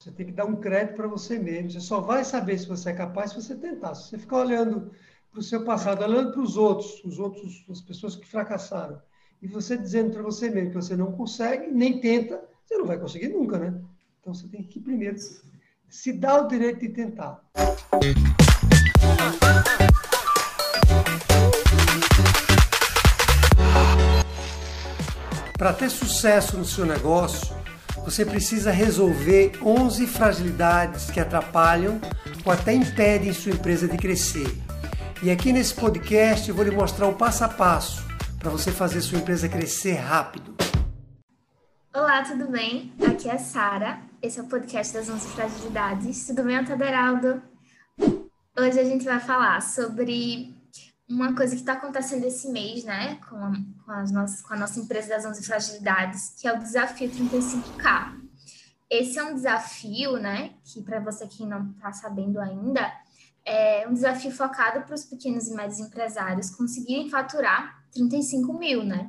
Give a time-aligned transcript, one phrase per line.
[0.00, 1.72] Você tem que dar um crédito para você mesmo.
[1.72, 3.96] Você só vai saber se você é capaz se você tentar.
[3.96, 4.92] Se você ficar olhando
[5.28, 9.02] para o seu passado, olhando para os outros, os outros, as pessoas que fracassaram,
[9.42, 12.96] e você dizendo para você mesmo que você não consegue, nem tenta, você não vai
[12.96, 13.74] conseguir nunca, né?
[14.20, 15.16] Então você tem que primeiro
[15.88, 17.42] se dar o direito de tentar.
[25.58, 27.57] Para ter sucesso no seu negócio,
[28.10, 32.00] você precisa resolver 11 fragilidades que atrapalham
[32.42, 34.46] ou até impedem sua empresa de crescer.
[35.22, 38.02] E aqui nesse podcast eu vou lhe mostrar o passo a passo
[38.38, 40.56] para você fazer sua empresa crescer rápido.
[41.94, 42.94] Olá, tudo bem?
[43.06, 43.98] Aqui é a Sara.
[44.22, 46.28] Esse é o podcast das 11 fragilidades.
[46.28, 47.42] Tudo bem, Taderaldo?
[48.58, 50.57] Hoje a gente vai falar sobre
[51.08, 53.52] uma coisa que está acontecendo esse mês, né, com a,
[53.84, 58.20] com, as nossas, com a nossa empresa das 11 fragilidades, que é o desafio 35K.
[58.90, 62.92] Esse é um desafio, né, que para você que não está sabendo ainda,
[63.44, 69.08] é um desafio focado para os pequenos e médios empresários conseguirem faturar 35 mil, né?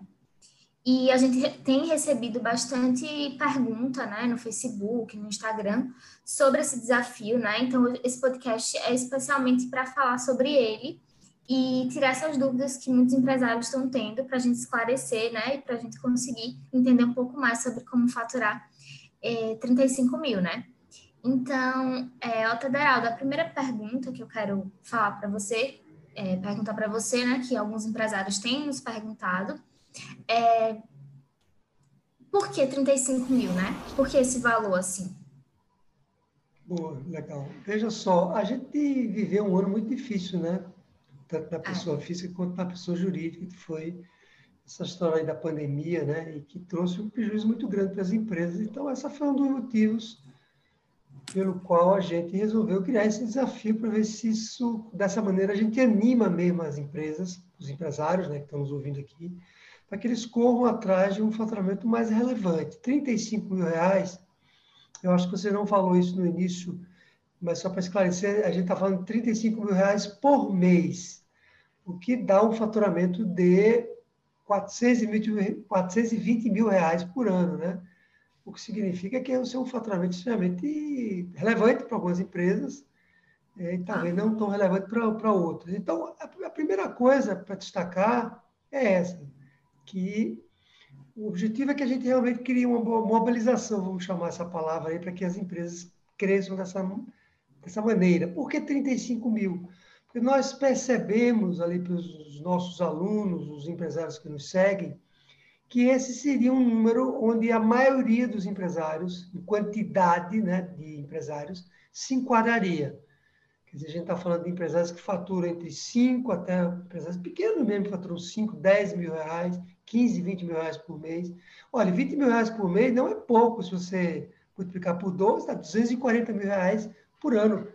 [0.86, 3.06] E a gente tem recebido bastante
[3.38, 5.90] pergunta, né, no Facebook, no Instagram,
[6.24, 7.62] sobre esse desafio, né?
[7.62, 11.02] Então, esse podcast é especialmente para falar sobre ele
[11.50, 15.58] e tirar essas dúvidas que muitos empresários estão tendo para a gente esclarecer, né, e
[15.58, 18.70] para a gente conseguir entender um pouco mais sobre como faturar
[19.20, 20.66] é, 35 mil, né?
[21.24, 25.82] Então, é, Otaderaldo, a primeira pergunta que eu quero falar para você,
[26.16, 29.60] é, perguntar para você, né, que alguns empresários têm nos perguntado,
[30.28, 30.78] é
[32.32, 33.76] por que 35 mil, né?
[33.96, 35.16] Por que esse valor assim?
[36.64, 37.50] Boa, legal.
[37.66, 40.64] Veja só, a gente viveu um ano muito difícil, né?
[41.30, 41.62] Tanto na é.
[41.62, 42.02] pessoa é.
[42.02, 44.02] física quanto na pessoa jurídica, que foi
[44.66, 48.60] essa história da pandemia, né, e que trouxe um prejuízo muito grande para as empresas.
[48.60, 50.24] Então, essa foi um dos motivos
[51.34, 55.56] pelo qual a gente resolveu criar esse desafio para ver se isso, dessa maneira, a
[55.56, 59.36] gente anima mesmo as empresas, os empresários, né, que estão nos ouvindo aqui,
[59.88, 62.78] para que eles corram atrás de um faturamento mais relevante.
[62.78, 64.20] 35 mil reais,
[65.04, 66.80] eu acho que você não falou isso no início,
[67.42, 71.19] mas só para esclarecer, a gente está falando de 35 mil reais por mês
[71.90, 73.90] o que dá um faturamento de
[74.46, 77.82] 420 mil reais por ano, né?
[78.46, 82.86] O que significa que é um faturamento extremamente relevante para algumas empresas
[83.58, 85.74] é, e talvez não tão relevante para outras.
[85.74, 89.22] Então, a primeira coisa para destacar é essa,
[89.86, 90.44] que
[91.16, 95.00] o objetivo é que a gente realmente crie uma mobilização, vamos chamar essa palavra aí,
[95.00, 96.88] para que as empresas cresçam dessa,
[97.62, 98.28] dessa maneira.
[98.28, 99.70] Por que 35 mil?
[100.10, 105.00] Porque nós percebemos ali para os nossos alunos, os empresários que nos seguem,
[105.68, 111.70] que esse seria um número onde a maioria dos empresários, em quantidade né, de empresários,
[111.92, 113.00] se enquadraria.
[113.68, 117.68] Quer dizer, a gente está falando de empresários que faturam entre 5 até empresários pequenos
[117.68, 121.32] mesmo, que faturam 5, 10 mil reais, 15, 20 mil reais por mês.
[121.72, 124.28] Olha, 20 mil reais por mês não é pouco se você
[124.58, 126.90] multiplicar por 12, dá 240 mil reais
[127.22, 127.68] por ano.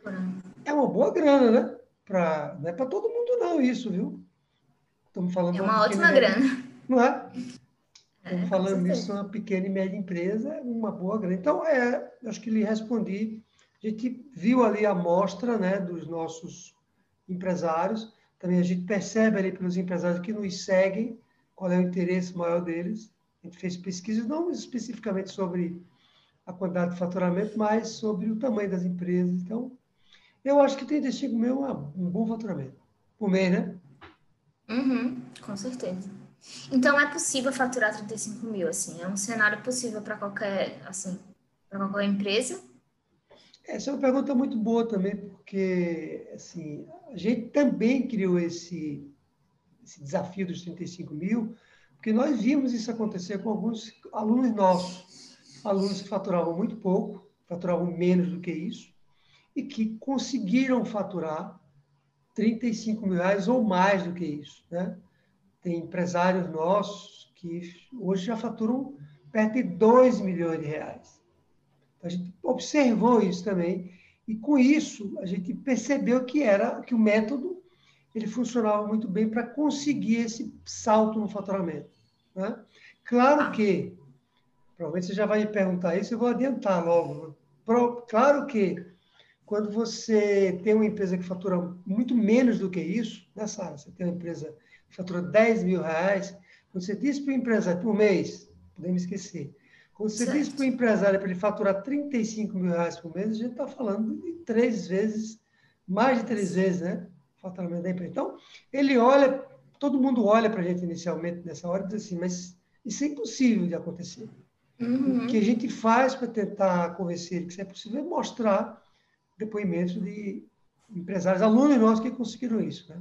[0.65, 1.77] É uma boa grana, né?
[2.05, 4.25] Para não é para todo mundo não isso, viu?
[5.07, 7.31] Estamos falando é uma, ótima grana, não é?
[8.25, 11.35] é Estamos falando isso uma pequena e média empresa, uma boa grana.
[11.35, 13.41] Então, é, acho que lhe respondi.
[13.83, 16.75] A gente viu ali a amostra né, dos nossos
[17.29, 18.13] empresários.
[18.39, 21.19] Também a gente percebe ali pelos empresários que nos seguem
[21.55, 23.13] qual é o interesse maior deles.
[23.43, 25.81] A gente fez pesquisas, não especificamente sobre
[26.47, 29.43] a quantidade de faturamento, mas sobre o tamanho das empresas.
[29.43, 29.73] Então,
[30.45, 32.77] eu acho que 35 mil é um bom faturamento.
[33.19, 33.75] Por mês, né?
[34.69, 36.11] Uhum, com certeza.
[36.71, 41.19] Então é possível faturar 35 mil, assim, é um cenário possível para qualquer, assim,
[41.71, 42.63] para qualquer empresa?
[43.67, 49.11] Essa é uma pergunta muito boa também, porque assim, a gente também criou esse,
[49.83, 51.57] esse desafio dos 35 mil,
[51.95, 57.87] porque nós vimos isso acontecer com alguns alunos nossos, alunos que faturavam muito pouco, faturavam
[57.87, 58.94] menos do que isso,
[59.55, 61.61] e que conseguiram faturar
[62.35, 64.65] 35 mil reais ou mais do que isso.
[64.71, 64.97] Né?
[65.63, 68.97] Tem empresários nossos que hoje já faturam
[69.31, 71.21] perto de 2 milhões de reais.
[72.03, 73.93] A gente observou isso também
[74.27, 77.63] e com isso a gente percebeu que era que o método
[78.15, 81.91] ele funcionava muito bem para conseguir esse salto no faturamento.
[82.35, 82.57] Né?
[83.05, 83.93] Claro que,
[84.77, 87.37] provavelmente você já vai me perguntar isso, eu vou adiantar logo.
[88.09, 88.94] Claro que
[89.47, 93.77] quando você tem uma empresa que fatura muito menos do que isso, né, Sara?
[93.77, 94.55] Você tem uma empresa
[94.89, 96.37] que fatura 10 mil reais,
[96.71, 99.55] quando você diz para o empresário por mês, podemos esquecer,
[99.93, 100.39] Quando você certo.
[100.39, 103.67] diz para o empresário para ele faturar 35 mil reais por mês, a gente está
[103.67, 105.41] falando de três vezes,
[105.87, 107.07] mais de três vezes, né?
[107.39, 108.11] O faturamento da empresa.
[108.11, 108.37] Então,
[108.73, 109.45] ele olha,
[109.79, 113.09] todo mundo olha para a gente inicialmente nessa hora e diz assim, mas isso é
[113.09, 114.29] impossível de acontecer.
[114.81, 115.25] Uhum.
[115.25, 118.83] O que a gente faz para tentar convencer ele que isso é possível é mostrar
[119.37, 120.47] depoimentos de
[120.91, 123.01] empresários, alunos nossos que conseguiram isso, né?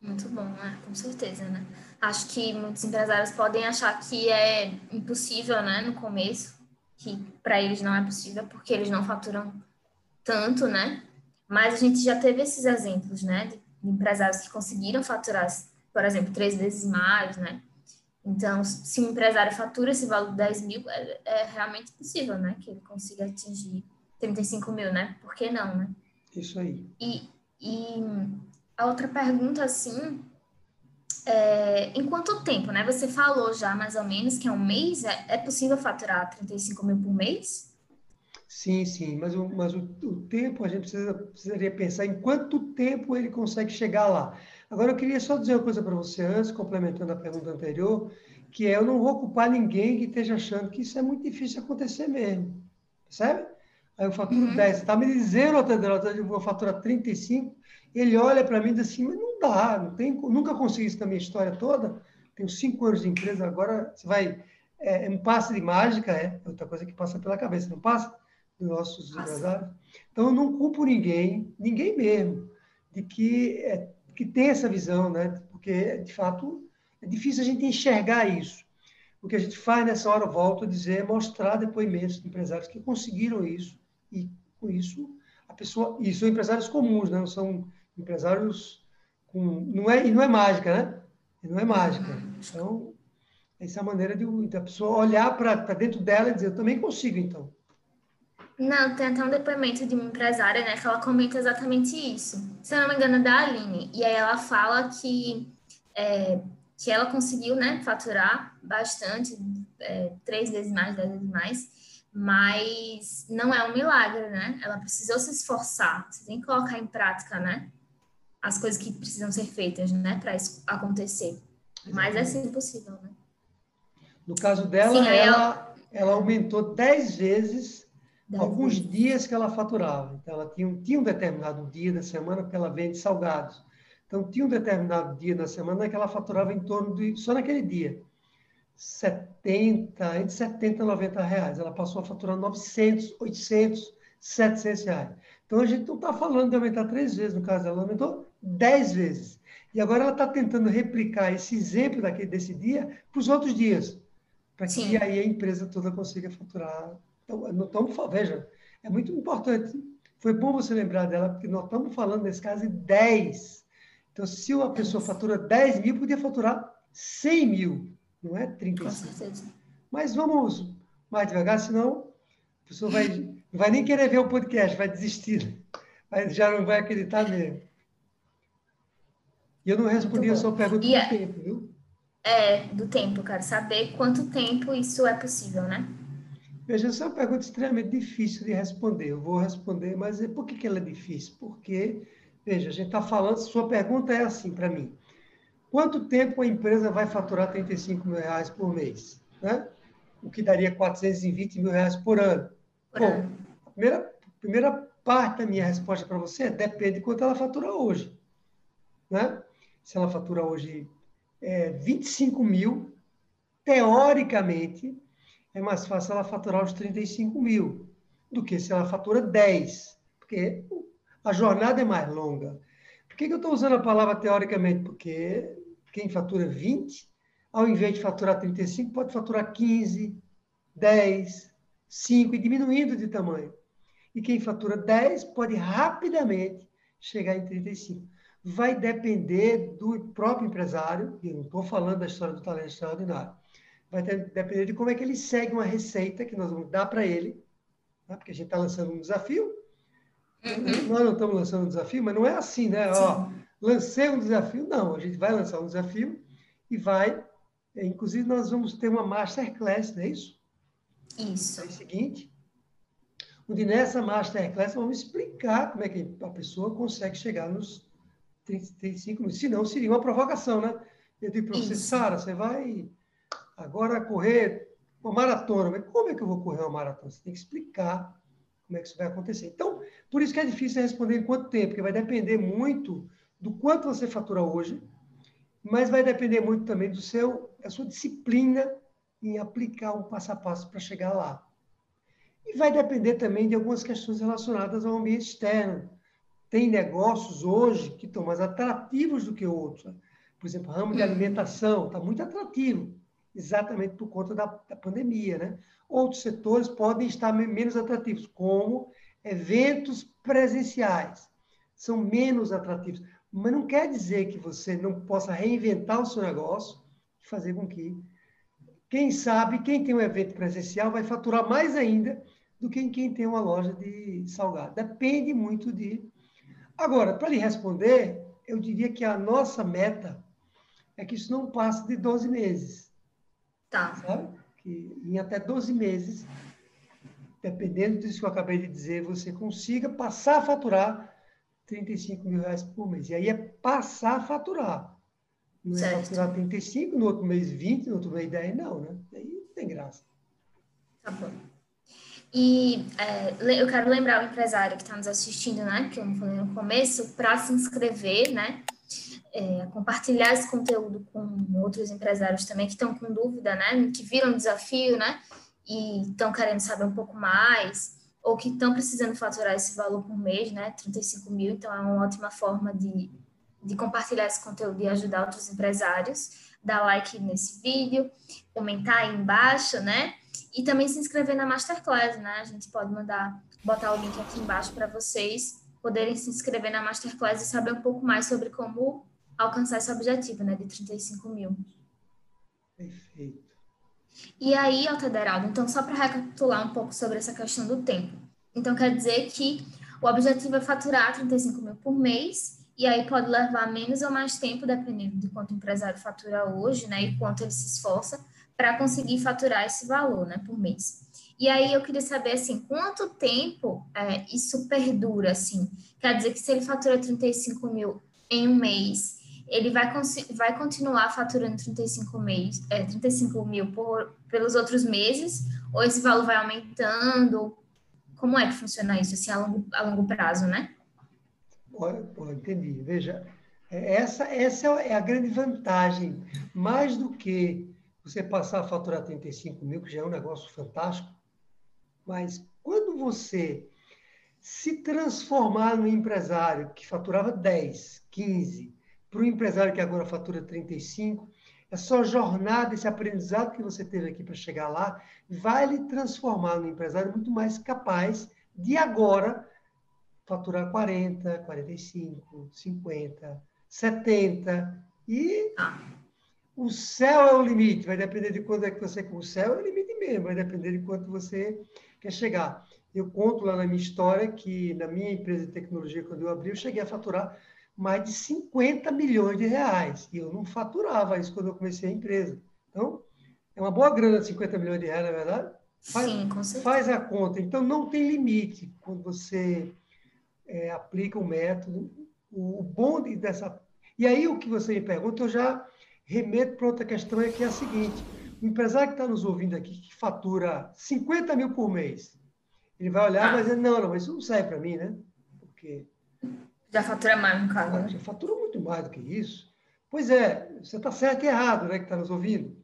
[0.00, 0.78] Muito bom, né?
[0.86, 1.64] Com certeza, né?
[2.00, 6.54] Acho que muitos empresários podem achar que é impossível, né, no começo,
[6.96, 9.52] que para eles não é possível porque eles não faturam
[10.22, 11.02] tanto, né?
[11.48, 15.46] Mas a gente já teve esses exemplos, né, de empresários que conseguiram faturar,
[15.92, 17.62] por exemplo, três vezes mais, né?
[18.24, 22.56] Então, se um empresário fatura esse valor de 10 mil, é, é realmente possível, né?
[22.58, 23.84] Que ele consiga atingir
[24.24, 25.16] 35 mil, né?
[25.20, 25.88] Por que não, né?
[26.34, 26.84] Isso aí.
[27.00, 27.28] E,
[27.60, 28.02] e
[28.76, 30.20] a outra pergunta, assim,
[31.26, 32.84] é, em quanto tempo, né?
[32.84, 36.86] Você falou já mais ou menos que é um mês, é, é possível faturar 35
[36.86, 37.72] mil por mês?
[38.48, 42.72] Sim, sim, mas, o, mas o, o tempo, a gente precisa, precisaria pensar em quanto
[42.72, 44.38] tempo ele consegue chegar lá.
[44.70, 48.12] Agora, eu queria só dizer uma coisa para você antes, complementando a pergunta anterior,
[48.50, 51.62] que é, eu não vou culpar ninguém que esteja achando que isso é muito difícil
[51.62, 52.62] acontecer mesmo,
[53.04, 53.53] percebe?
[53.96, 54.56] Aí eu faturo uhum.
[54.56, 57.56] 10, você está me dizendo, Otadelo, eu vou faturar 35,
[57.94, 60.98] ele olha para mim e diz assim, mas não dá, não tem, nunca consegui isso
[60.98, 62.02] na minha história toda,
[62.34, 64.44] tenho cinco anos de empresa, agora você vai,
[64.80, 67.78] é, é um passe de mágica, é, é outra coisa que passa pela cabeça, não
[67.78, 68.12] passa?
[68.58, 69.68] Dos nossos empresários.
[70.12, 72.48] Então, eu não culpo ninguém, ninguém mesmo,
[72.92, 75.40] de que, é, que tem essa visão, né?
[75.50, 76.68] Porque, de fato,
[77.02, 78.64] é difícil a gente enxergar isso.
[79.20, 82.68] O que a gente faz nessa hora, volto a dizer, é mostrar depoimentos de empresários
[82.68, 83.78] que conseguiram isso
[84.18, 84.30] e,
[84.60, 85.08] com isso,
[85.48, 85.98] a pessoa...
[86.00, 87.24] E são empresários comuns, né?
[87.26, 87.66] São
[87.96, 88.84] empresários
[89.26, 89.60] com.
[89.60, 91.00] Não é, e não é mágica, né?
[91.42, 92.12] E não é mágica.
[92.12, 92.34] Uhum.
[92.38, 92.94] Então,
[93.58, 96.54] essa é a maneira de, de a pessoa olhar para dentro dela e dizer: eu
[96.54, 97.52] também consigo, então.
[98.58, 102.36] Não, tem até um depoimento de uma empresária, né, que ela comenta exatamente isso.
[102.62, 103.90] Se eu não me engano, é da Aline.
[103.92, 105.52] E aí ela fala que,
[105.92, 106.40] é,
[106.78, 109.36] que ela conseguiu, né, faturar bastante,
[109.80, 114.60] é, três vezes mais, dez vezes mais, mas não é um milagre, né?
[114.62, 117.70] Ela precisou se esforçar, você tem que colocar em prática, né?
[118.44, 121.42] as coisas que precisam ser feitas, né, para isso acontecer.
[121.86, 121.94] Exatamente.
[121.94, 123.10] Mas é sim possível, né?
[124.26, 127.86] No caso dela, sim, ela, ela, ela aumentou 10 vezes
[128.28, 128.90] dez alguns vezes.
[128.90, 130.20] dias que ela faturava.
[130.20, 133.64] Então, ela tinha, tinha um determinado dia da semana, porque ela vende salgados.
[134.06, 137.62] Então, tinha um determinado dia da semana que ela faturava em torno de, só naquele
[137.62, 138.02] dia,
[138.76, 141.58] 70, entre 70 e 90 reais.
[141.58, 145.10] Ela passou a faturar 900, 800, 700 reais.
[145.46, 148.32] Então, a gente não está falando de aumentar três vezes, no caso dela, ela aumentou
[148.42, 149.38] dez vezes.
[149.74, 153.98] E agora ela está tentando replicar esse exemplo daquele, desse dia para os outros dias,
[154.56, 156.96] para que aí a empresa toda consiga faturar.
[157.24, 158.48] Então, não estamos, veja,
[158.82, 159.82] é muito importante.
[160.18, 163.64] Foi bom você lembrar dela, porque nós estamos falando, nesse caso, de 10.
[164.12, 167.93] Então, se uma pessoa fatura 10 mil, podia faturar 100 mil,
[168.24, 169.06] não é 35.
[169.06, 169.44] Com certeza.
[169.90, 170.70] Mas vamos
[171.10, 172.08] mais devagar, senão
[172.64, 175.54] a pessoa vai, não vai nem querer ver o podcast, vai desistir.
[176.10, 177.60] Vai, já não vai acreditar mesmo.
[179.64, 181.70] E eu não respondi a sua pergunta e do é, tempo, viu?
[182.22, 185.86] É, do tempo, quero saber quanto tempo isso é possível, né?
[186.66, 189.08] Veja, essa é uma pergunta extremamente difícil de responder.
[189.08, 191.34] Eu vou responder, mas por que, que ela é difícil?
[191.38, 192.02] Porque,
[192.44, 194.92] veja, a gente está falando, sua pergunta é assim para mim.
[195.74, 199.20] Quanto tempo a empresa vai faturar 35 mil reais por mês?
[199.42, 199.66] Né?
[200.22, 202.48] O que daria 420 mil reais por ano.
[202.92, 203.38] Por Bom, ano.
[203.66, 207.72] A primeira, primeira parte da minha resposta para você é depende de quanto ela fatura
[207.72, 208.16] hoje.
[209.10, 209.42] Né?
[209.82, 210.88] se ela fatura hoje
[211.42, 212.96] é, 25 mil,
[213.64, 214.96] teoricamente,
[215.52, 217.88] é mais fácil ela faturar os 35 mil
[218.30, 220.64] do que se ela fatura 10, porque
[221.24, 222.60] a jornada é mais longa.
[223.08, 224.84] Por que, que eu estou usando a palavra teoricamente?
[224.84, 225.63] Porque
[225.94, 227.08] quem fatura 20,
[227.52, 230.20] ao invés de faturar 35, pode faturar 15,
[230.74, 231.52] 10,
[231.88, 233.54] 5 e diminuindo de tamanho.
[234.12, 238.08] E quem fatura 10 pode rapidamente chegar em 35
[238.42, 243.32] vai depender do próprio empresário, e não estou falando da história do talento extraordinário,
[243.88, 247.06] vai depender de como é que ele segue uma receita que nós vamos dar para
[247.06, 247.42] ele,
[248.08, 248.16] né?
[248.16, 249.44] porque a gente está lançando um desafio,
[250.44, 250.88] uhum.
[250.88, 252.90] nós não estamos lançando um desafio, mas não é assim, né?
[252.90, 253.28] Ó,
[253.64, 256.22] lancei um desafio, não, a gente vai lançar um desafio
[256.70, 257.24] e vai,
[257.76, 260.38] inclusive nós vamos ter uma masterclass, não é isso?
[261.18, 261.60] Isso.
[261.60, 262.32] É o seguinte,
[263.48, 267.90] onde nessa masterclass vamos explicar como é que a pessoa consegue chegar nos
[268.44, 269.40] 35 minutos.
[269.40, 270.78] Se não, seria uma provocação, né?
[271.20, 272.90] Eu digo para você, Sara, você vai
[273.56, 274.68] agora correr
[275.02, 275.70] uma maratona.
[275.70, 277.10] Mas como é que eu vou correr uma maratona?
[277.10, 278.14] Você tem que explicar
[278.66, 279.46] como é que isso vai acontecer.
[279.46, 279.80] Então,
[280.10, 283.08] por isso que é difícil responder em quanto tempo, porque vai depender muito
[283.44, 284.82] do quanto você fatura hoje,
[285.62, 288.74] mas vai depender muito também do seu, da sua disciplina
[289.22, 291.46] em aplicar um passo a passo para chegar lá.
[292.46, 295.90] E vai depender também de algumas questões relacionadas ao ambiente externo.
[296.48, 299.94] Tem negócios hoje que estão mais atrativos do que outros.
[300.38, 301.04] Por exemplo, o ramo de hum.
[301.04, 302.98] alimentação está muito atrativo,
[303.34, 305.36] exatamente por conta da, da pandemia.
[305.36, 305.58] Né?
[305.86, 308.90] Outros setores podem estar menos atrativos, como
[309.22, 311.28] eventos presenciais.
[311.74, 313.02] São menos atrativos.
[313.36, 316.78] Mas não quer dizer que você não possa reinventar o seu negócio
[317.20, 318.00] e fazer com que
[318.88, 322.22] quem sabe, quem tem um evento presencial vai faturar mais ainda
[322.60, 324.76] do que quem tem uma loja de salgado.
[324.76, 326.08] Depende muito de.
[326.78, 330.24] Agora, para lhe responder, eu diria que a nossa meta
[330.96, 332.92] é que isso não passe de 12 meses.
[333.68, 333.96] Tá.
[333.96, 334.28] Sabe?
[334.58, 336.24] Que em até 12 meses,
[337.42, 341.13] dependendo disso que eu acabei de dizer, você consiga passar a faturar
[341.66, 343.08] 35 mil reais por mês.
[343.08, 344.94] E aí é passar a faturar.
[345.64, 348.96] Não é faturar 35, no outro mês 20, no outro mês 10, não, né?
[349.14, 350.04] Aí não tem graça.
[351.02, 351.30] Tá bom.
[352.36, 356.34] E é, eu quero lembrar o empresário que está nos assistindo, né, que eu falei
[356.34, 358.64] no começo, para se inscrever, né,
[359.32, 364.36] é, compartilhar esse conteúdo com outros empresários também que estão com dúvida, né, que viram
[364.36, 365.20] desafio, né,
[365.64, 370.18] e estão querendo saber um pouco mais, ou que estão precisando faturar esse valor por
[370.18, 373.08] mês, né, 35 mil, então é uma ótima forma de
[373.64, 378.10] de compartilhar esse conteúdo e ajudar outros empresários, dar like nesse vídeo,
[378.52, 380.14] comentar aí embaixo, né?
[380.52, 382.40] E também se inscrever na Masterclass, né?
[382.40, 386.82] A gente pode mandar, botar o link aqui embaixo para vocês poderem se inscrever na
[386.82, 390.54] Masterclass e saber um pouco mais sobre como alcançar esse objetivo, né?
[390.54, 391.56] De 35 mil.
[392.76, 393.43] Perfeito.
[394.40, 398.16] E aí, Altederaldo, então só para recapitular um pouco sobre essa questão do tempo.
[398.54, 399.66] Então, quer dizer que
[400.00, 404.38] o objetivo é faturar 35 mil por mês e aí pode levar menos ou mais
[404.38, 408.24] tempo, dependendo de quanto o empresário fatura hoje, né, e quanto ele se esforça
[408.56, 411.02] para conseguir faturar esse valor, né, por mês.
[411.38, 415.68] E aí eu queria saber, assim, quanto tempo é, isso perdura, assim?
[415.98, 419.18] Quer dizer que se ele fatura 35 mil em um mês,
[419.54, 419.88] ele vai,
[420.34, 425.44] vai continuar faturando 35, mês, é, 35 mil por, pelos outros meses?
[425.72, 427.56] Ou esse valor vai aumentando?
[428.16, 430.74] Como é que funciona isso, assim, a longo, a longo prazo, né?
[431.70, 431.88] Pô,
[432.32, 432.72] entendi.
[432.72, 433.24] Veja,
[433.70, 436.20] é, essa, essa é a grande vantagem.
[436.52, 441.08] Mais do que você passar a faturar 35 mil, que já é um negócio fantástico,
[442.04, 443.68] mas quando você
[444.40, 448.73] se transformar no empresário que faturava 10, 15,
[449.14, 451.30] para o empresário que agora fatura 35,
[451.70, 456.68] essa jornada, esse aprendizado que você teve aqui para chegar lá, vai lhe transformar no
[456.68, 459.48] empresário muito mais capaz de agora
[460.26, 465.78] faturar 40, 45, 50, 70 e ah.
[466.56, 469.58] o céu é o limite, vai depender de quando é que você o céu é
[469.58, 471.60] o limite mesmo, vai depender de quanto você
[472.00, 472.66] quer chegar.
[472.92, 476.50] Eu conto lá na minha história que na minha empresa de tecnologia quando eu abri,
[476.50, 477.38] eu cheguei a faturar
[477.76, 481.92] mais de 50 milhões de reais e eu não faturava isso quando eu comecei a
[481.92, 482.40] empresa.
[482.70, 483.02] Então,
[483.56, 485.54] é uma boa grana 50 milhões de reais, na é verdade?
[485.80, 486.64] Faz, Sim, com certeza.
[486.64, 487.40] Faz a conta.
[487.40, 489.72] Então, não tem limite quando você
[490.46, 491.90] é, aplica o método.
[492.32, 493.60] O, o bom dessa.
[493.98, 495.66] E aí, o que você me pergunta, eu já
[496.04, 498.02] remeto para outra questão, é que é a seguinte:
[498.40, 502.18] o empresário que está nos ouvindo aqui, que fatura 50 mil por mês,
[502.78, 504.96] ele vai olhar e vai dizer: não, não, mas isso não serve para mim, né?
[505.40, 505.86] Porque.
[506.74, 507.78] Já fatura mais, no caso.
[507.78, 507.88] Né?
[507.88, 509.54] Já fatura muito mais do que isso.
[509.88, 512.56] Pois é, você está certo e errado, né, que está nos ouvindo.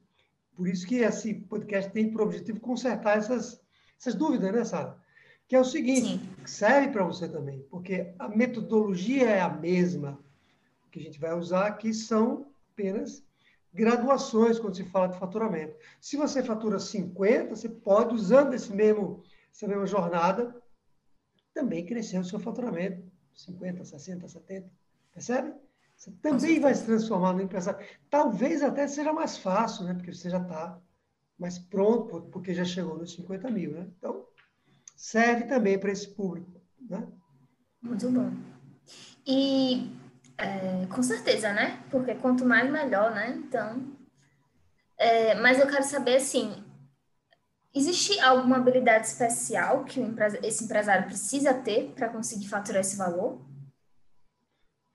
[0.57, 3.61] Por isso que esse podcast tem por objetivo consertar essas,
[3.97, 4.99] essas dúvidas, né, Sara?
[5.47, 6.47] que é o seguinte, Sim.
[6.47, 10.19] serve para você também, porque a metodologia é a mesma
[10.93, 13.25] que a gente vai usar, que são apenas
[13.73, 15.75] graduações quando se fala de faturamento.
[16.01, 20.55] Se você fatura 50, você pode, usando esse mesmo, essa mesma jornada,
[21.53, 24.71] também crescer o seu faturamento, 50, 60, 70,
[25.13, 25.55] percebe?
[25.97, 27.87] Você também vai se transformar no empresário.
[28.09, 29.93] Talvez até seja mais fácil, né?
[29.93, 30.79] Porque você já está
[31.39, 33.87] mais pronto, porque já chegou nos 50 mil, né?
[33.99, 34.25] Então,
[34.97, 36.61] serve também para esse público.
[36.89, 37.07] Né?
[37.83, 38.33] Muito bom.
[39.27, 39.91] E
[40.39, 41.83] é, com certeza, né?
[41.91, 43.37] Porque quanto mais melhor, né?
[43.37, 43.97] Então.
[44.97, 46.65] É, mas eu quero saber assim.
[47.73, 50.01] Existe alguma habilidade especial que
[50.43, 53.41] esse empresário precisa ter para conseguir faturar esse valor?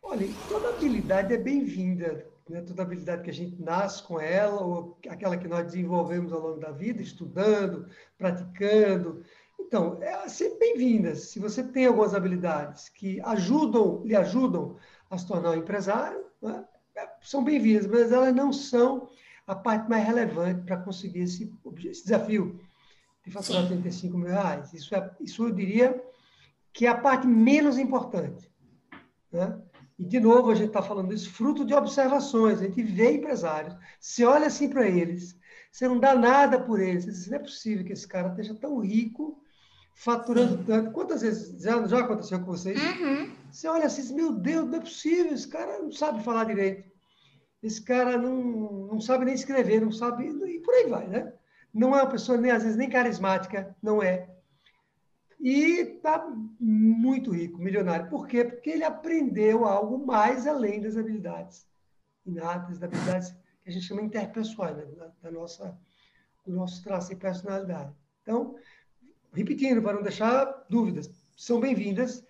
[0.03, 2.27] Olha, toda habilidade é bem-vinda.
[2.49, 6.33] Não é toda habilidade que a gente nasce com ela, ou aquela que nós desenvolvemos
[6.33, 9.23] ao longo da vida, estudando, praticando.
[9.57, 11.29] Então, é sempre bem-vindas.
[11.29, 14.77] Se você tem algumas habilidades que ajudam, lhe ajudam
[15.09, 16.65] a se tornar um empresário, né?
[16.95, 19.09] É, são bem-vindas, mas elas não são
[19.47, 21.51] a parte mais relevante para conseguir esse,
[21.83, 22.59] esse desafio
[23.25, 24.73] de faturar 35 mil reais.
[24.73, 26.01] Isso, é, isso eu diria
[26.71, 28.51] que é a parte menos importante.
[29.31, 29.59] Né?
[29.97, 32.59] E, de novo, a gente está falando isso fruto de observações.
[32.59, 35.37] A gente vê empresários, você olha assim para eles,
[35.71, 37.05] você não dá nada por eles.
[37.05, 39.41] Você diz, não é possível que esse cara esteja tão rico,
[39.95, 40.63] faturando Sim.
[40.63, 40.91] tanto.
[40.91, 42.79] Quantas vezes já, já aconteceu com vocês?
[42.79, 43.31] Uhum.
[43.49, 46.93] Você olha assim, meu Deus, não é possível, esse cara não sabe falar direito.
[47.63, 50.27] Esse cara não, não sabe nem escrever, não sabe.
[50.27, 51.33] E por aí vai, né?
[51.75, 54.29] Não é uma pessoa, nem às vezes, nem carismática, não é.
[55.39, 56.25] E está
[56.59, 58.09] muito rico, milionário.
[58.09, 58.45] Por quê?
[58.45, 61.67] Porque ele aprendeu algo mais além das habilidades
[62.25, 64.85] inatas, das habilidades que a gente chama interpessoais, né?
[64.85, 65.77] da, da nossa,
[66.45, 67.93] do nosso traço de personalidade.
[68.21, 68.55] Então,
[69.33, 72.25] repetindo, para não deixar dúvidas, são bem-vindas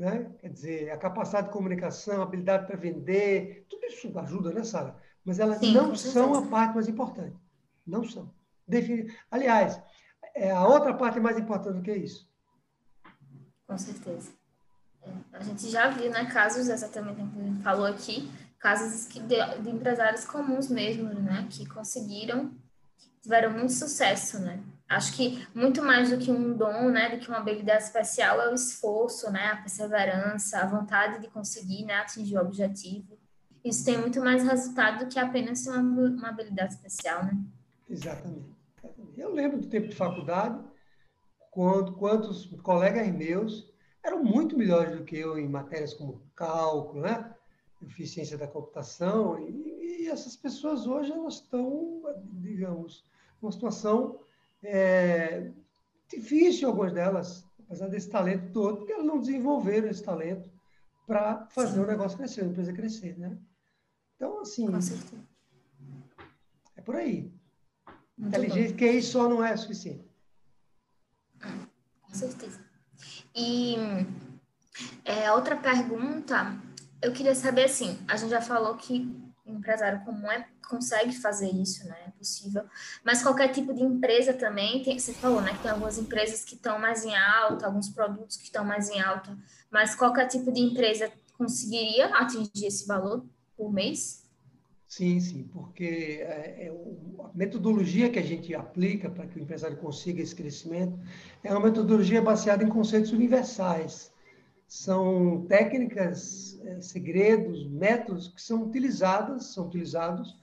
[0.00, 0.32] né?
[0.38, 4.96] Quer dizer, a capacidade de comunicação, a habilidade para vender, tudo isso ajuda, né, Sara?
[5.22, 7.36] Mas elas Sim, não são a parte mais importante.
[7.86, 8.32] Não são.
[8.70, 9.12] Defini...
[9.30, 9.80] Aliás,
[10.34, 12.28] é a outra parte mais importante do que isso.
[13.66, 14.30] Com certeza.
[15.02, 19.20] É, a gente já viu, né, casos, exatamente como a gente falou aqui, casos de,
[19.62, 22.52] de empresários comuns mesmo, né, que conseguiram,
[23.22, 24.60] tiveram muito sucesso, né?
[24.88, 28.50] Acho que muito mais do que um dom, né, do que uma habilidade especial é
[28.50, 33.18] o esforço, né, a perseverança, a vontade de conseguir, né, atingir o objetivo.
[33.64, 37.36] Isso tem muito mais resultado do que apenas uma, uma habilidade especial, né?
[37.88, 38.59] Exatamente.
[39.20, 40.58] Eu lembro do tempo de faculdade,
[41.50, 43.70] quando quantos colegas meus
[44.02, 47.34] eram muito melhores do que eu em matérias como cálculo, né,
[47.82, 52.02] eficiência da computação, e, e essas pessoas hoje elas estão,
[52.40, 53.04] digamos,
[53.42, 54.20] numa situação
[54.62, 55.50] é,
[56.08, 60.50] difícil algumas delas, apesar desse talento todo, porque elas não desenvolveram esse talento
[61.06, 61.80] para fazer Sim.
[61.80, 63.36] o negócio crescer, a empresa crescer, né?
[64.16, 64.66] Então, assim,
[66.74, 67.30] é por aí.
[68.20, 70.04] Muito Inteligente, que isso só não é suficiente.
[72.02, 72.60] Com certeza.
[73.34, 73.76] E
[75.06, 76.54] é, outra pergunta,
[77.00, 79.10] eu queria saber assim, a gente já falou que
[79.46, 81.96] empresário comum é, consegue fazer isso, né?
[82.06, 82.62] É possível.
[83.02, 85.52] Mas qualquer tipo de empresa também, tem, você falou, né?
[85.54, 89.00] Que tem algumas empresas que estão mais em alta, alguns produtos que estão mais em
[89.00, 89.36] alta,
[89.70, 93.24] mas qualquer tipo de empresa conseguiria atingir esse valor
[93.56, 94.19] por mês?
[94.90, 95.84] Sim, sim, porque
[96.20, 96.68] é, é,
[97.20, 100.98] a metodologia que a gente aplica para que o empresário consiga esse crescimento
[101.44, 104.12] é uma metodologia baseada em conceitos universais
[104.66, 110.36] são técnicas, é, segredos, métodos que são utilizadas, são utilizados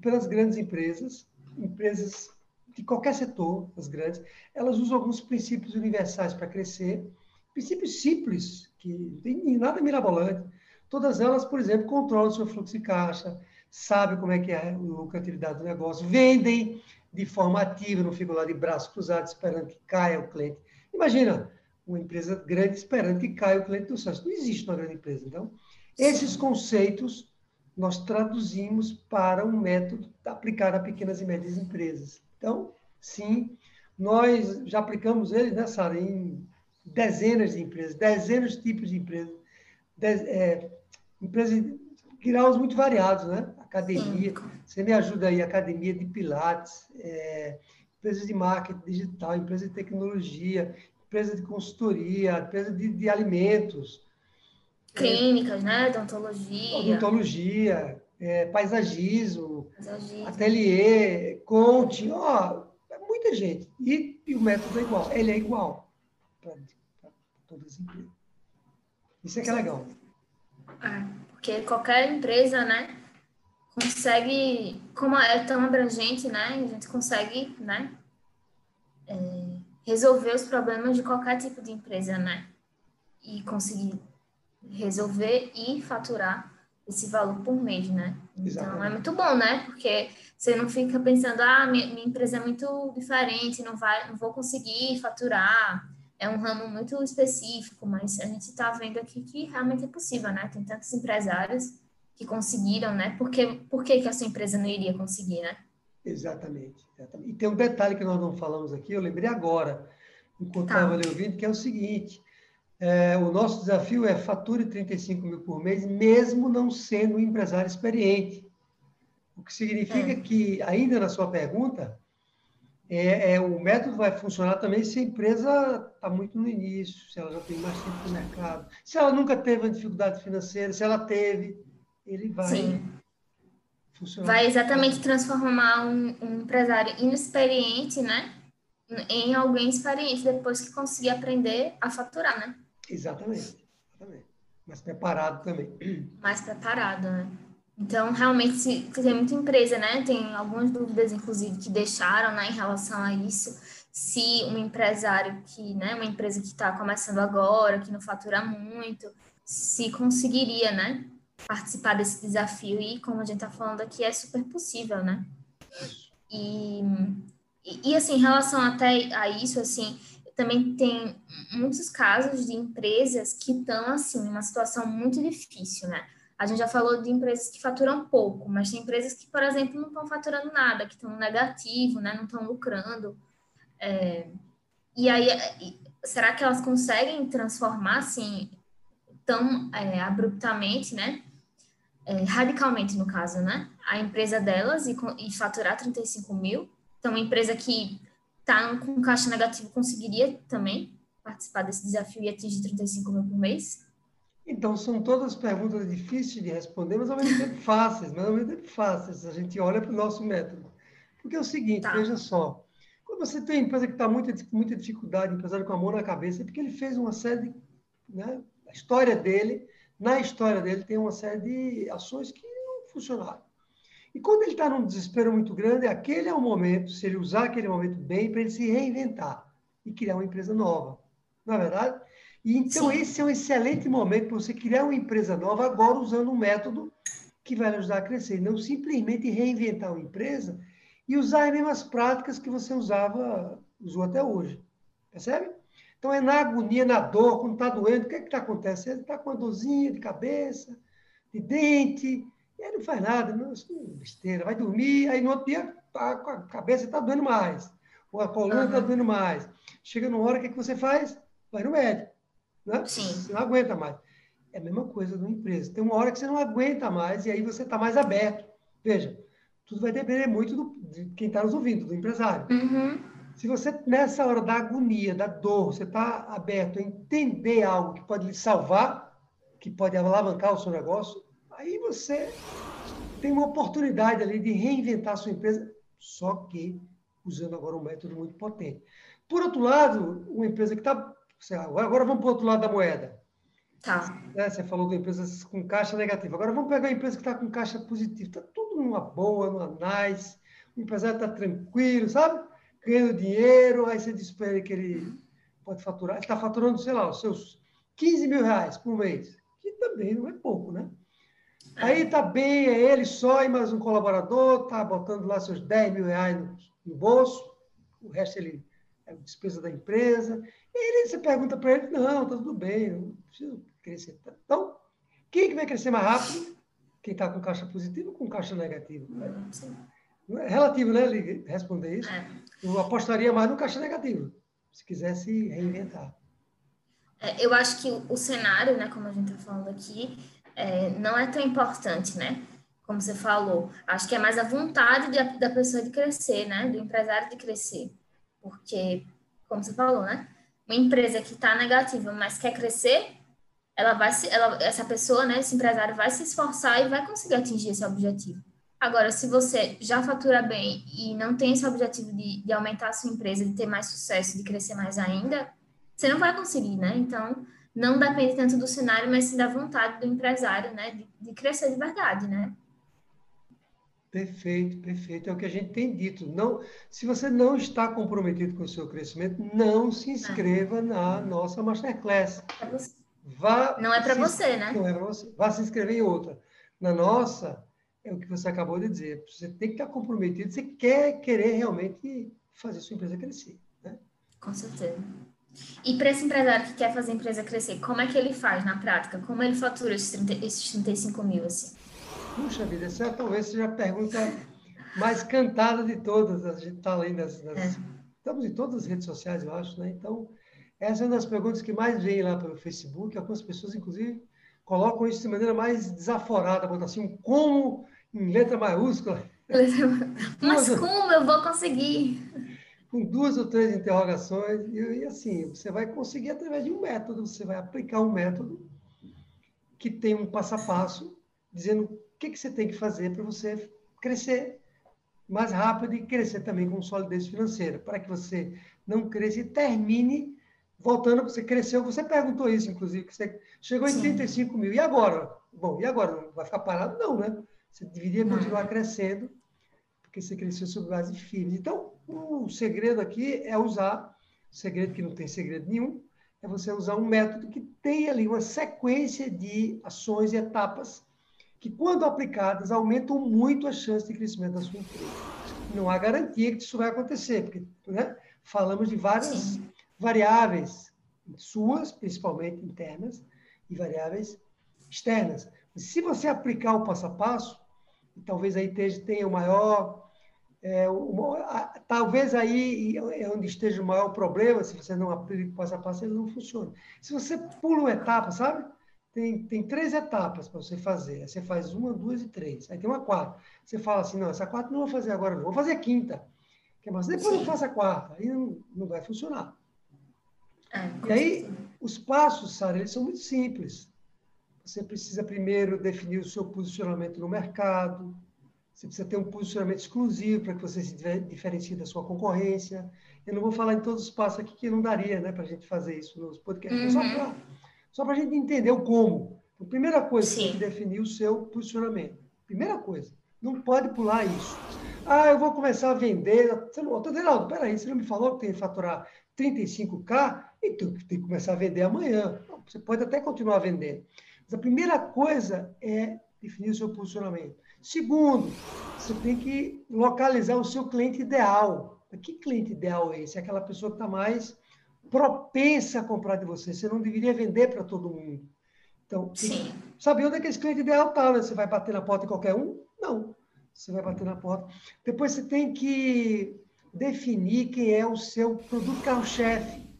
[0.00, 2.28] pelas grandes empresas, empresas
[2.74, 4.20] de qualquer setor, as grandes,
[4.52, 7.08] elas usam alguns princípios universais para crescer,
[7.52, 10.48] princípios simples, que não tem nada mirabolante.
[10.88, 13.40] Todas elas, por exemplo, controlam o seu fluxo de caixa,
[13.72, 18.34] sabem como é que é a lucratividade do negócio, vendem de forma ativa, não ficam
[18.34, 20.58] lá de braços cruzados esperando que caia o cliente.
[20.92, 21.50] Imagina,
[21.86, 24.24] uma empresa grande esperando que caia o cliente do sócio.
[24.24, 25.26] Não existe uma grande empresa.
[25.26, 25.50] Então,
[25.98, 27.32] esses conceitos
[27.74, 32.22] nós traduzimos para um método aplicado a pequenas e médias empresas.
[32.36, 33.56] Então, sim,
[33.98, 36.46] nós já aplicamos ele, né, Sara, em
[36.84, 39.34] dezenas de empresas, dezenas de tipos de empresas,
[39.96, 40.70] de, é,
[41.22, 41.80] empresas de
[42.22, 43.54] graus muito variados, né?
[43.72, 44.34] Academia,
[44.66, 47.58] você me ajuda aí, academia de pilates, é,
[47.98, 54.06] empresas de marketing digital, empresas de tecnologia, empresa de consultoria, empresa de, de alimentos.
[54.94, 55.88] Clínicas, é, né?
[55.88, 56.76] Odontologia.
[56.76, 63.66] Odontologia, é, paisagismo, paisagismo, ateliê, coaching, ó, é muita gente.
[63.80, 65.90] E, e, o método é igual, ele é igual
[66.42, 66.52] para
[67.48, 68.10] todas as empresas.
[69.24, 69.86] Isso é que é legal.
[70.82, 73.01] É, porque qualquer empresa, né,
[73.74, 77.92] consegue, como é tão abrangente, né, a gente consegue, né,
[79.06, 79.42] é,
[79.86, 82.46] resolver os problemas de qualquer tipo de empresa, né?
[83.22, 84.00] E conseguir
[84.70, 86.52] resolver e faturar
[86.86, 88.16] esse valor por mês, né?
[88.36, 88.86] Então Exatamente.
[88.86, 89.64] é muito bom, né?
[89.66, 94.16] Porque você não fica pensando, ah, minha, minha, empresa é muito diferente, não vai, não
[94.16, 95.88] vou conseguir faturar.
[96.18, 100.32] É um ramo muito específico, mas a gente está vendo aqui que realmente é possível,
[100.32, 100.48] né?
[100.52, 101.74] Tem tantos empresários
[102.22, 103.16] que conseguiram, né?
[103.18, 105.56] Por que, por que, que a sua empresa não iria conseguir, né?
[106.04, 107.30] Exatamente, exatamente.
[107.30, 109.88] E tem um detalhe que nós não falamos aqui, eu lembrei agora,
[110.40, 110.94] enquanto estava tá.
[110.94, 112.20] ali ouvindo, que é o seguinte:
[112.80, 117.68] É, o nosso desafio é fature 35 mil por mês, mesmo não sendo um empresário
[117.68, 118.44] experiente.
[119.36, 120.16] O que significa é.
[120.16, 121.98] que, ainda na sua pergunta,
[122.94, 127.18] é, é, o método vai funcionar também se a empresa está muito no início, se
[127.18, 130.84] ela já tem mais tempo no mercado, se ela nunca teve uma dificuldade financeira, se
[130.84, 131.58] ela teve,
[132.06, 132.92] ele vai Sim.
[133.94, 134.26] funcionar.
[134.26, 138.34] Vai exatamente transformar um, um empresário inexperiente, né,
[139.08, 142.54] em alguém experiente depois que conseguir aprender a faturar, né?
[142.88, 143.56] Exatamente,
[143.94, 144.26] exatamente.
[144.66, 146.10] Mais preparado também.
[146.20, 147.26] Mais preparado, né?
[147.78, 150.02] Então, realmente, se, tem muita empresa, né?
[150.02, 153.58] Tem algumas dúvidas, inclusive, que deixaram, né, em relação a isso.
[153.90, 159.10] Se um empresário que, né, uma empresa que está começando agora, que não fatura muito,
[159.44, 161.04] se conseguiria, né,
[161.46, 162.80] participar desse desafio.
[162.80, 165.24] E, como a gente está falando aqui, é super possível, né?
[166.30, 166.80] E,
[167.64, 169.98] e, e, assim, em relação até a isso, assim,
[170.34, 171.16] também tem
[171.52, 176.06] muitos casos de empresas que estão, assim, numa situação muito difícil, né?
[176.38, 179.80] A gente já falou de empresas que faturam pouco, mas tem empresas que, por exemplo,
[179.80, 182.14] não estão faturando nada, que estão no negativo, né?
[182.14, 183.16] não estão lucrando.
[183.78, 184.26] É,
[184.96, 185.28] e aí,
[186.04, 188.50] será que elas conseguem transformar assim
[189.24, 191.22] tão é, abruptamente, né?
[192.04, 193.70] É, radicalmente, no caso, né?
[193.88, 196.68] A empresa delas e, e faturar 35 mil?
[196.98, 198.00] Então, uma empresa que
[198.40, 203.86] está com caixa negativo conseguiria também participar desse desafio e atingir 35 mil por mês?
[204.44, 208.48] Então, são todas perguntas difíceis de responder, mas ao mesmo tempo fáceis, mas ao mesmo
[208.48, 209.24] tempo fáceis.
[209.24, 210.72] A gente olha para o nosso método.
[211.20, 211.92] Porque é o seguinte, tá.
[211.92, 212.66] veja só,
[213.04, 215.92] quando você tem uma empresa que está com muita, muita dificuldade, empresário com a mão
[215.92, 217.54] na cabeça, é porque ele fez uma série de...
[218.08, 223.42] Né, a história dele, na história dele, tem uma série de ações que não funcionaram.
[224.14, 227.44] E quando ele está num desespero muito grande, aquele é o momento, se ele usar
[227.44, 229.46] aquele momento bem, para ele se reinventar
[229.84, 230.98] e criar uma empresa nova.
[231.46, 232.00] Não é verdade?
[232.44, 233.00] E então Sim.
[233.00, 236.92] esse é um excelente momento para você criar uma empresa nova agora usando um método
[237.44, 240.60] que vai ajudar a crescer, não simplesmente reinventar uma empresa
[241.08, 244.62] e usar as mesmas práticas que você usava, usou até hoje.
[245.10, 245.51] Percebe?
[246.02, 248.94] Então é na agonia, na dor, quando está doendo, o que é que está acontecendo?
[248.94, 250.76] Ele está com uma dorzinha de cabeça,
[251.32, 252.26] de dente,
[252.58, 256.10] e aí não faz nada, não, é besteira, vai dormir, aí no outro dia tá,
[256.10, 257.72] a cabeça está doendo mais,
[258.10, 258.86] ou a coluna está uhum.
[258.88, 259.48] doendo mais.
[259.80, 261.16] Chega numa hora, o que, é que você faz?
[261.52, 262.10] Vai no médico.
[262.66, 262.84] Né?
[262.84, 263.02] Sim.
[263.02, 263.94] Você não aguenta mais.
[264.52, 265.72] É a mesma coisa numa empresa.
[265.72, 268.44] Tem uma hora que você não aguenta mais e aí você está mais aberto.
[268.82, 269.16] Veja,
[269.66, 272.48] tudo vai depender muito do, de quem está nos ouvindo, do empresário.
[272.50, 273.11] Uhum.
[273.42, 278.02] Se você, nessa hora da agonia, da dor, você está aberto a entender algo que
[278.02, 279.18] pode lhe salvar,
[279.58, 282.32] que pode alavancar o seu negócio, aí você
[283.20, 286.80] tem uma oportunidade ali de reinventar a sua empresa, só que
[287.24, 288.80] usando agora um método muito potente.
[289.28, 291.12] Por outro lado, uma empresa que está
[291.58, 293.20] Agora vamos para o outro lado da moeda.
[293.82, 294.22] Tá.
[294.36, 296.36] É, você falou de empresas com caixa negativa.
[296.36, 298.28] Agora vamos pegar a empresa que está com caixa positiva.
[298.28, 300.38] Está tudo numa boa, numa nice.
[300.76, 302.51] O empresário está tranquilo, sabe?
[302.86, 303.86] Ganhando dinheiro.
[303.86, 305.18] Aí você diz para ele que ele
[305.64, 306.16] pode faturar.
[306.16, 307.60] Ele está faturando, sei lá, os seus
[307.96, 309.36] 15 mil reais por mês.
[309.60, 310.88] Que também não é pouco, né?
[311.76, 314.64] Aí está bem, é ele só e mais um colaborador.
[314.64, 317.52] Está botando lá seus 10 mil reais no, no bolso.
[318.02, 318.64] O resto ele
[319.06, 320.42] é despesa da empresa.
[320.74, 324.18] E aí você pergunta para ele, não, está tudo bem, não preciso crescer.
[324.44, 324.76] Então,
[325.30, 326.56] quem que vai crescer mais rápido?
[327.02, 329.06] Quem está com caixa positiva ou com caixa negativa?
[330.38, 331.06] É relativo, né,
[331.46, 332.10] responder isso.
[332.10, 332.26] É.
[332.62, 334.32] Eu apostaria mais no caixa negativo,
[334.70, 336.14] se quisesse reinventar.
[337.20, 340.18] É, eu acho que o cenário, né, como a gente está falando aqui,
[340.54, 342.42] é, não é tão importante, né?
[342.84, 343.70] Como você falou.
[343.86, 346.68] Acho que é mais a vontade de, da pessoa de crescer, né?
[346.68, 347.92] Do empresário de crescer.
[348.40, 349.06] Porque,
[349.48, 350.28] como você falou, né?
[350.66, 353.12] uma empresa que está negativa, mas quer crescer,
[353.76, 357.34] ela vai se, ela, essa pessoa, né, esse empresário vai se esforçar e vai conseguir
[357.34, 358.42] atingir esse objetivo.
[358.82, 362.92] Agora, se você já fatura bem e não tem esse objetivo de, de aumentar a
[362.92, 365.48] sua empresa, de ter mais sucesso, de crescer mais ainda,
[365.96, 366.92] você não vai conseguir, né?
[366.96, 371.32] Então, não depende tanto do cenário, mas sim da vontade do empresário, né, de, de
[371.32, 372.52] crescer de verdade, né?
[374.10, 375.30] Perfeito, perfeito.
[375.30, 376.26] É o que a gente tem dito.
[376.26, 380.82] Não, se você não está comprometido com o seu crescimento, não se inscreva ah.
[380.82, 382.42] na nossa Masterclass.
[383.38, 384.72] Vá não é para você, né?
[384.72, 385.32] Não é para você.
[385.38, 386.36] Vá se inscrever em outra.
[386.80, 387.64] Na nossa,
[388.04, 389.24] é o que você acabou de dizer.
[389.28, 390.52] Você tem que estar comprometido.
[390.52, 393.58] Você quer querer realmente fazer sua empresa crescer.
[393.82, 393.98] Né?
[394.40, 394.98] Com certeza.
[395.84, 398.64] E para esse empresário que quer fazer a empresa crescer, como é que ele faz
[398.64, 399.18] na prática?
[399.18, 401.44] Como ele fatura esses, 30, esses 35 mil?
[401.44, 401.76] Assim?
[402.34, 404.18] Puxa vida, essa talvez seja a pergunta
[404.96, 406.46] mais cantada de todas.
[406.46, 407.58] A gente está além das, das...
[407.58, 407.80] É.
[408.16, 409.90] Estamos em todas as redes sociais, eu acho, né?
[409.90, 410.28] Então,
[410.80, 413.16] Essa é uma das perguntas que mais vem lá pelo Facebook.
[413.18, 414.22] Algumas pessoas, inclusive,
[414.64, 417.84] colocam isso de maneira mais desaforada, botam assim, um como
[418.14, 419.30] em letra maiúscula.
[420.40, 422.20] Mas como eu vou conseguir?
[422.90, 427.44] Com duas ou três interrogações, e, assim, você vai conseguir através de um método, você
[427.44, 428.66] vai aplicar um método
[429.78, 431.16] que tem um passo a passo,
[431.52, 433.70] dizendo o que, que você tem que fazer para você
[434.00, 434.60] crescer
[435.28, 440.36] mais rápido e crescer também com solidez financeira, para que você não cresça e termine
[440.78, 444.00] voltando, você cresceu, você perguntou isso, inclusive, que você chegou em Sim.
[444.00, 445.30] 35 mil, e agora?
[445.52, 446.28] Bom, e agora?
[446.34, 446.98] Vai ficar parado?
[446.98, 447.36] Não, né?
[447.72, 449.30] Você deveria continuar crescendo,
[450.02, 451.56] porque você cresceu sobre base firme.
[451.56, 454.14] Então, o segredo aqui é usar,
[454.50, 456.04] segredo que não tem segredo nenhum,
[456.42, 461.02] é você usar um método que tem ali uma sequência de ações e etapas
[461.58, 465.06] que, quando aplicadas, aumentam muito a chance de crescimento da sua empresa.
[465.74, 469.70] Não há garantia que isso vai acontecer, porque né, falamos de várias Sim.
[469.98, 470.92] variáveis,
[471.36, 473.24] suas, principalmente internas,
[473.70, 474.38] e variáveis
[474.90, 475.48] externas.
[475.74, 477.61] Se você aplicar o passo a passo,
[478.24, 480.10] talvez aí tenha o maior.
[480.62, 485.50] É, o, a, talvez aí é onde esteja o maior problema, se você não aplica
[485.50, 486.72] o passo a passo, ele não funciona.
[487.00, 488.64] Se você pula uma etapa, sabe?
[489.12, 491.20] Tem, tem três etapas para você fazer.
[491.22, 492.70] Aí você faz uma, duas e três.
[492.70, 493.38] Aí tem uma quarta.
[493.64, 495.42] Você fala assim, não, essa quarta não vou fazer agora, não.
[495.42, 496.24] Vou fazer a quinta.
[496.80, 498.14] Que é mais, depois eu faço a quarta.
[498.18, 499.54] Aí não, não vai funcionar.
[500.72, 503.91] É, e aí, os passos, Sara, eles são muito simples.
[504.64, 508.16] Você precisa primeiro definir o seu posicionamento no mercado.
[508.72, 512.90] Você precisa ter um posicionamento exclusivo para que você se diferencie da sua concorrência.
[513.26, 515.46] Eu não vou falar em todos os passos aqui, que não daria né, para a
[515.46, 516.94] gente fazer isso nos podcasts.
[516.94, 517.34] Uhum.
[517.90, 519.42] Só para a gente entender o como.
[519.54, 520.34] Então, primeira coisa, Sim.
[520.34, 522.18] você tem que definir o seu posicionamento.
[522.46, 523.12] Primeira coisa.
[523.40, 524.56] Não pode pular isso.
[525.04, 526.54] Ah, eu vou começar a vender.
[526.66, 527.02] Você não,
[527.48, 530.44] peraí, você não me falou que tem que faturar 35K?
[530.62, 532.40] Então tem que começar a vender amanhã.
[532.66, 534.04] Você pode até continuar vendendo.
[534.44, 537.56] Mas a primeira coisa é definir o seu posicionamento.
[537.80, 538.50] Segundo,
[538.98, 542.00] você tem que localizar o seu cliente ideal.
[542.22, 543.38] Que cliente ideal é esse?
[543.38, 544.56] É aquela pessoa que está mais
[545.10, 546.72] propensa a comprar de você.
[546.72, 548.42] Você não deveria vender para todo mundo.
[549.06, 549.72] Então, Sim.
[549.98, 551.32] saber onde é que esse cliente ideal está.
[551.32, 551.42] Né?
[551.42, 552.82] Você vai bater na porta de qualquer um?
[553.00, 553.34] Não.
[553.72, 554.68] Você vai bater na porta.
[555.04, 556.60] Depois você tem que
[556.92, 559.91] definir quem é o seu produto carro-chefe.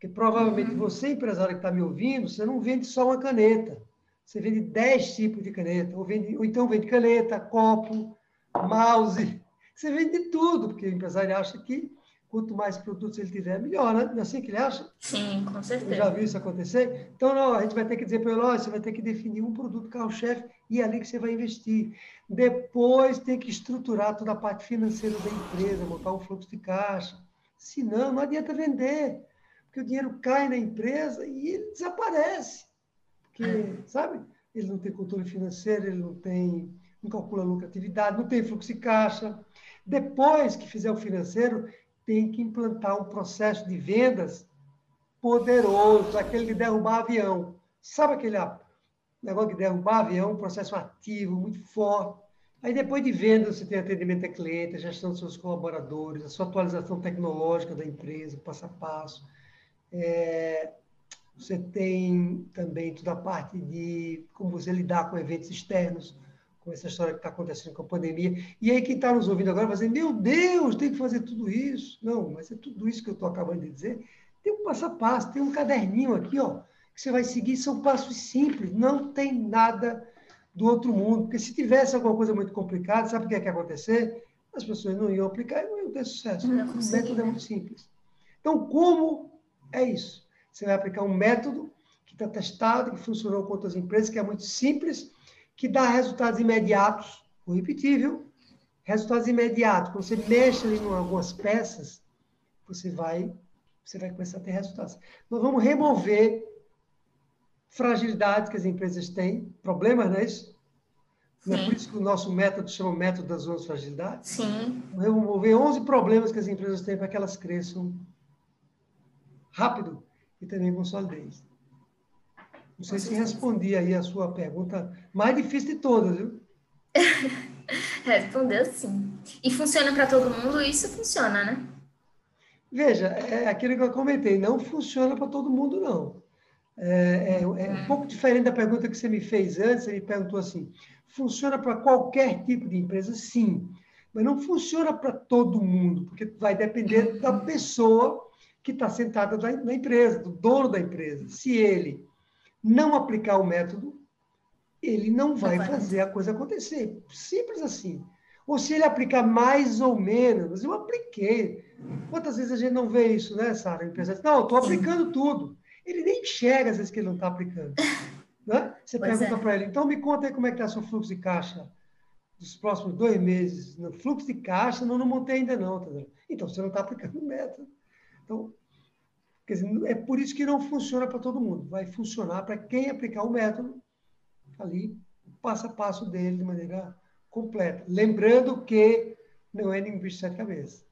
[0.00, 0.78] Porque provavelmente uhum.
[0.78, 3.76] você, empresário que está me ouvindo, você não vende só uma caneta.
[4.24, 5.94] Você vende 10 tipos de caneta.
[5.94, 8.16] Ou, vende, ou então vende caneta, copo,
[8.54, 9.38] mouse.
[9.74, 11.94] Você vende tudo, porque o empresário acha que
[12.30, 14.04] quanto mais produtos ele tiver, melhor, né?
[14.04, 14.90] Não é assim que ele acha?
[15.00, 15.94] Sim, com certeza.
[15.94, 17.12] já viu isso acontecer?
[17.14, 19.42] Então, não, a gente vai ter que dizer para ele, você vai ter que definir
[19.42, 21.94] um produto carro-chefe e é ali que você vai investir.
[22.28, 27.18] Depois tem que estruturar toda a parte financeira da empresa, montar um fluxo de caixa.
[27.58, 29.28] Senão, não adianta vender,
[29.70, 32.64] porque o dinheiro cai na empresa e ele desaparece.
[33.22, 33.76] Porque, é.
[33.86, 34.20] sabe?
[34.52, 38.80] Ele não tem controle financeiro, ele não tem, não calcula lucratividade, não tem fluxo de
[38.80, 39.38] caixa.
[39.86, 41.72] Depois que fizer o financeiro,
[42.04, 44.44] tem que implantar um processo de vendas
[45.20, 47.54] poderoso, aquele de derrubar avião.
[47.80, 48.38] Sabe aquele
[49.22, 52.20] negócio de derrubar avião, um processo ativo, muito forte.
[52.60, 56.28] Aí depois de venda, você tem atendimento a cliente, a gestão dos seus colaboradores, a
[56.28, 59.24] sua atualização tecnológica da empresa, passo a passo.
[59.92, 60.72] É,
[61.36, 66.16] você tem também toda a parte de como você lidar com eventos externos,
[66.60, 68.34] com essa história que está acontecendo com a pandemia.
[68.60, 71.50] E aí, quem está nos ouvindo agora vai dizer: Meu Deus, tem que fazer tudo
[71.50, 71.98] isso.
[72.02, 74.04] Não, mas é tudo isso que eu estou acabando de dizer.
[74.42, 76.60] Tem um passo a passo, tem um caderninho aqui, ó,
[76.94, 77.56] que você vai seguir.
[77.56, 80.06] São passos simples, não tem nada
[80.54, 81.22] do outro mundo.
[81.22, 84.24] Porque se tivesse alguma coisa muito complicada, sabe o que é ia acontecer?
[84.54, 86.46] As pessoas não iam aplicar e não iam ter sucesso.
[86.46, 87.88] Não, o método é muito simples.
[88.40, 89.29] Então, como
[89.72, 90.26] é isso?
[90.52, 91.72] Você vai aplicar um método
[92.06, 95.10] que está testado, que funcionou com outras empresas, que é muito simples
[95.56, 97.22] que dá resultados imediatos.
[97.46, 98.24] Vou repetir, viu?
[98.82, 99.92] Resultados imediatos.
[99.92, 102.02] Quando você mexe ali em algumas peças,
[102.66, 103.32] você vai,
[103.84, 104.98] você vai começar a ter resultados.
[105.28, 106.44] Nós vamos remover
[107.68, 110.58] fragilidades que as empresas têm, problemas, não é isso?
[111.46, 114.30] Não é por isso que o nosso método chama método das 11 fragilidades?
[114.30, 114.82] Sim.
[114.92, 117.94] Vamos remover 11 problemas que as empresas têm para que elas cresçam
[119.52, 120.02] rápido
[120.40, 121.44] e também com solidez.
[122.78, 126.40] Não sei se respondi aí a sua pergunta mais difícil de todas, viu?
[128.04, 129.12] Respondeu sim.
[129.44, 130.60] E funciona para todo mundo?
[130.62, 131.66] Isso funciona, né?
[132.72, 136.22] Veja, é aquilo que eu comentei, não funciona para todo mundo, não.
[136.78, 140.38] É, é, é, um pouco diferente da pergunta que você me fez antes, me perguntou
[140.38, 140.72] assim,
[141.08, 143.12] funciona para qualquer tipo de empresa?
[143.12, 143.68] Sim,
[144.14, 148.29] mas não funciona para todo mundo, porque vai depender da pessoa
[148.62, 151.28] que está sentada na empresa, do dono da empresa.
[151.28, 152.04] Se ele
[152.62, 153.98] não aplicar o método,
[154.82, 157.02] ele não vai fazer a coisa acontecer.
[157.08, 158.04] Simples assim.
[158.46, 161.64] Ou se ele aplicar mais ou menos, eu apliquei.
[162.10, 163.84] Quantas vezes a gente não vê isso, né, Sara?
[163.84, 165.56] Empresa não, estou aplicando tudo.
[165.86, 167.74] Ele nem enxerga às vezes que ele não está aplicando.
[168.46, 168.74] Né?
[168.84, 169.42] Você pois pergunta é.
[169.42, 171.70] para ele, então me conta aí como é que está seu fluxo de caixa
[172.38, 173.76] dos próximos dois meses.
[173.76, 175.78] No fluxo de caixa, não, não montei ainda não.
[175.78, 175.90] Tá
[176.28, 177.68] então, você não está aplicando o método.
[178.30, 178.54] Então,
[179.44, 181.68] quer dizer, é por isso que não funciona para todo mundo.
[181.68, 183.82] Vai funcionar para quem aplicar o método
[184.60, 184.96] ali,
[185.42, 186.96] passo a passo dele, de maneira
[187.28, 187.84] completa.
[187.88, 189.16] Lembrando que
[189.52, 190.86] não é nenhum bicho de sete cabeças.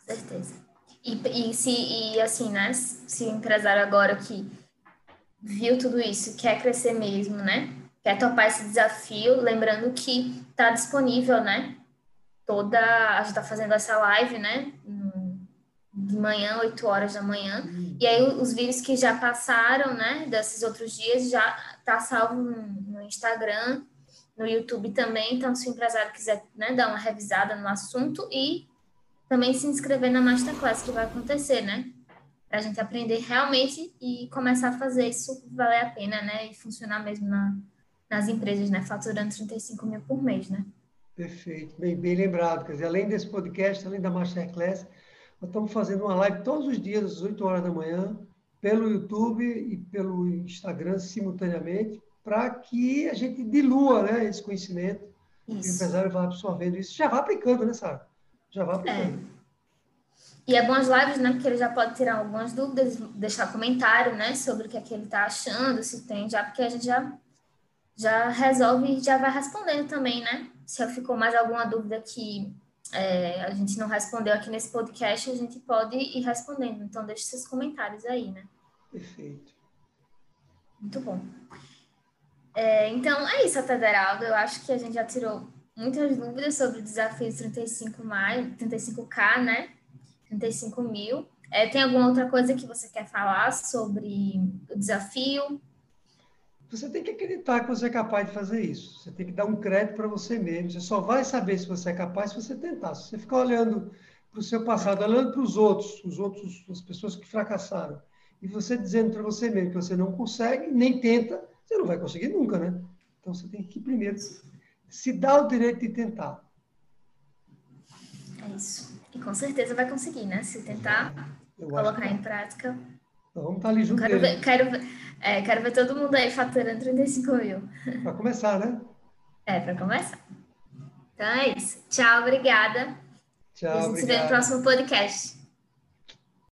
[0.00, 0.54] Certeza.
[1.02, 1.14] E,
[1.50, 2.74] e, se, e assim, né?
[2.74, 4.46] Se o empresário agora que
[5.40, 7.74] viu tudo isso, quer crescer mesmo, né?
[8.02, 11.78] Quer topar esse desafio, lembrando que está disponível, né?
[12.44, 12.78] Toda.
[12.78, 14.72] A gente está fazendo essa live, né?
[16.04, 17.64] De manhã, 8 horas da manhã.
[18.00, 20.26] E aí, os vídeos que já passaram, né?
[20.28, 23.82] Desses outros dias, já tá salvo no Instagram
[24.36, 25.34] no YouTube também.
[25.34, 28.66] Então, se o empresário quiser né, dar uma revisada no assunto e
[29.28, 31.90] também se inscrever na Masterclass que vai acontecer, né?
[32.48, 36.48] Para a gente aprender realmente e começar a fazer isso valer a pena, né?
[36.50, 37.56] E funcionar mesmo na,
[38.10, 38.82] nas empresas, né?
[38.82, 40.64] Faturando 35 mil por mês, né?
[41.14, 42.64] Perfeito, bem, bem lembrado.
[42.66, 44.86] Quer dizer, além desse podcast, além da Masterclass,
[45.42, 48.16] nós estamos fazendo uma live todos os dias, às 8 horas da manhã,
[48.60, 55.02] pelo YouTube e pelo Instagram simultaneamente, para que a gente dilua né, esse conhecimento
[55.48, 55.68] isso.
[55.68, 56.94] e o empresário vá absorvendo isso.
[56.94, 58.06] Já vai aplicando, né, Sara?
[58.52, 59.18] Já vai aplicando.
[59.28, 59.32] É.
[60.46, 61.32] E é bom as lives, né?
[61.32, 64.36] Porque ele já pode tirar algumas dúvidas, deixar comentário, né?
[64.36, 67.12] Sobre o que é que ele está achando, se tem já, porque a gente já,
[67.96, 70.48] já resolve e já vai respondendo também, né?
[70.64, 72.54] Se ficou mais alguma dúvida que
[72.92, 76.84] é, a gente não respondeu aqui nesse podcast, a gente pode ir respondendo.
[76.84, 78.44] Então, deixe seus comentários aí, né?
[78.90, 79.52] Perfeito.
[80.80, 81.20] Muito bom.
[82.54, 84.24] É, então, é isso, Federaldo.
[84.24, 89.42] Eu acho que a gente já tirou muitas dúvidas sobre o desafio 35 mais, 35K,
[89.42, 89.70] né?
[90.26, 91.26] 35 mil.
[91.50, 95.60] É, tem alguma outra coisa que você quer falar sobre o desafio?
[96.72, 98.98] Você tem que acreditar que você é capaz de fazer isso.
[98.98, 100.70] Você tem que dar um crédito para você mesmo.
[100.70, 102.94] Você só vai saber se você é capaz se você tentar.
[102.94, 103.92] Se você ficar olhando
[104.30, 108.00] para o seu passado, olhando para os outros, os outros, as pessoas que fracassaram,
[108.40, 111.98] e você dizendo para você mesmo que você não consegue, nem tenta, você não vai
[111.98, 112.80] conseguir nunca, né?
[113.20, 114.16] Então você tem que primeiro
[114.88, 116.42] se dar o direito de tentar.
[118.42, 118.98] É isso.
[119.14, 120.42] E com certeza vai conseguir, né?
[120.42, 122.74] Se tentar colocar em prática.
[123.32, 124.06] Então, vamos estar ali juntos.
[124.06, 124.86] Quero ver, quero,
[125.20, 127.68] é, quero ver todo mundo aí faturando 35 mil.
[128.02, 128.78] Para começar, né?
[129.46, 130.18] É, para começar.
[131.14, 131.82] Então é isso.
[131.88, 132.94] Tchau, obrigada.
[133.54, 133.96] Tchau, e a gente obrigado.
[133.96, 135.41] se vê no próximo podcast.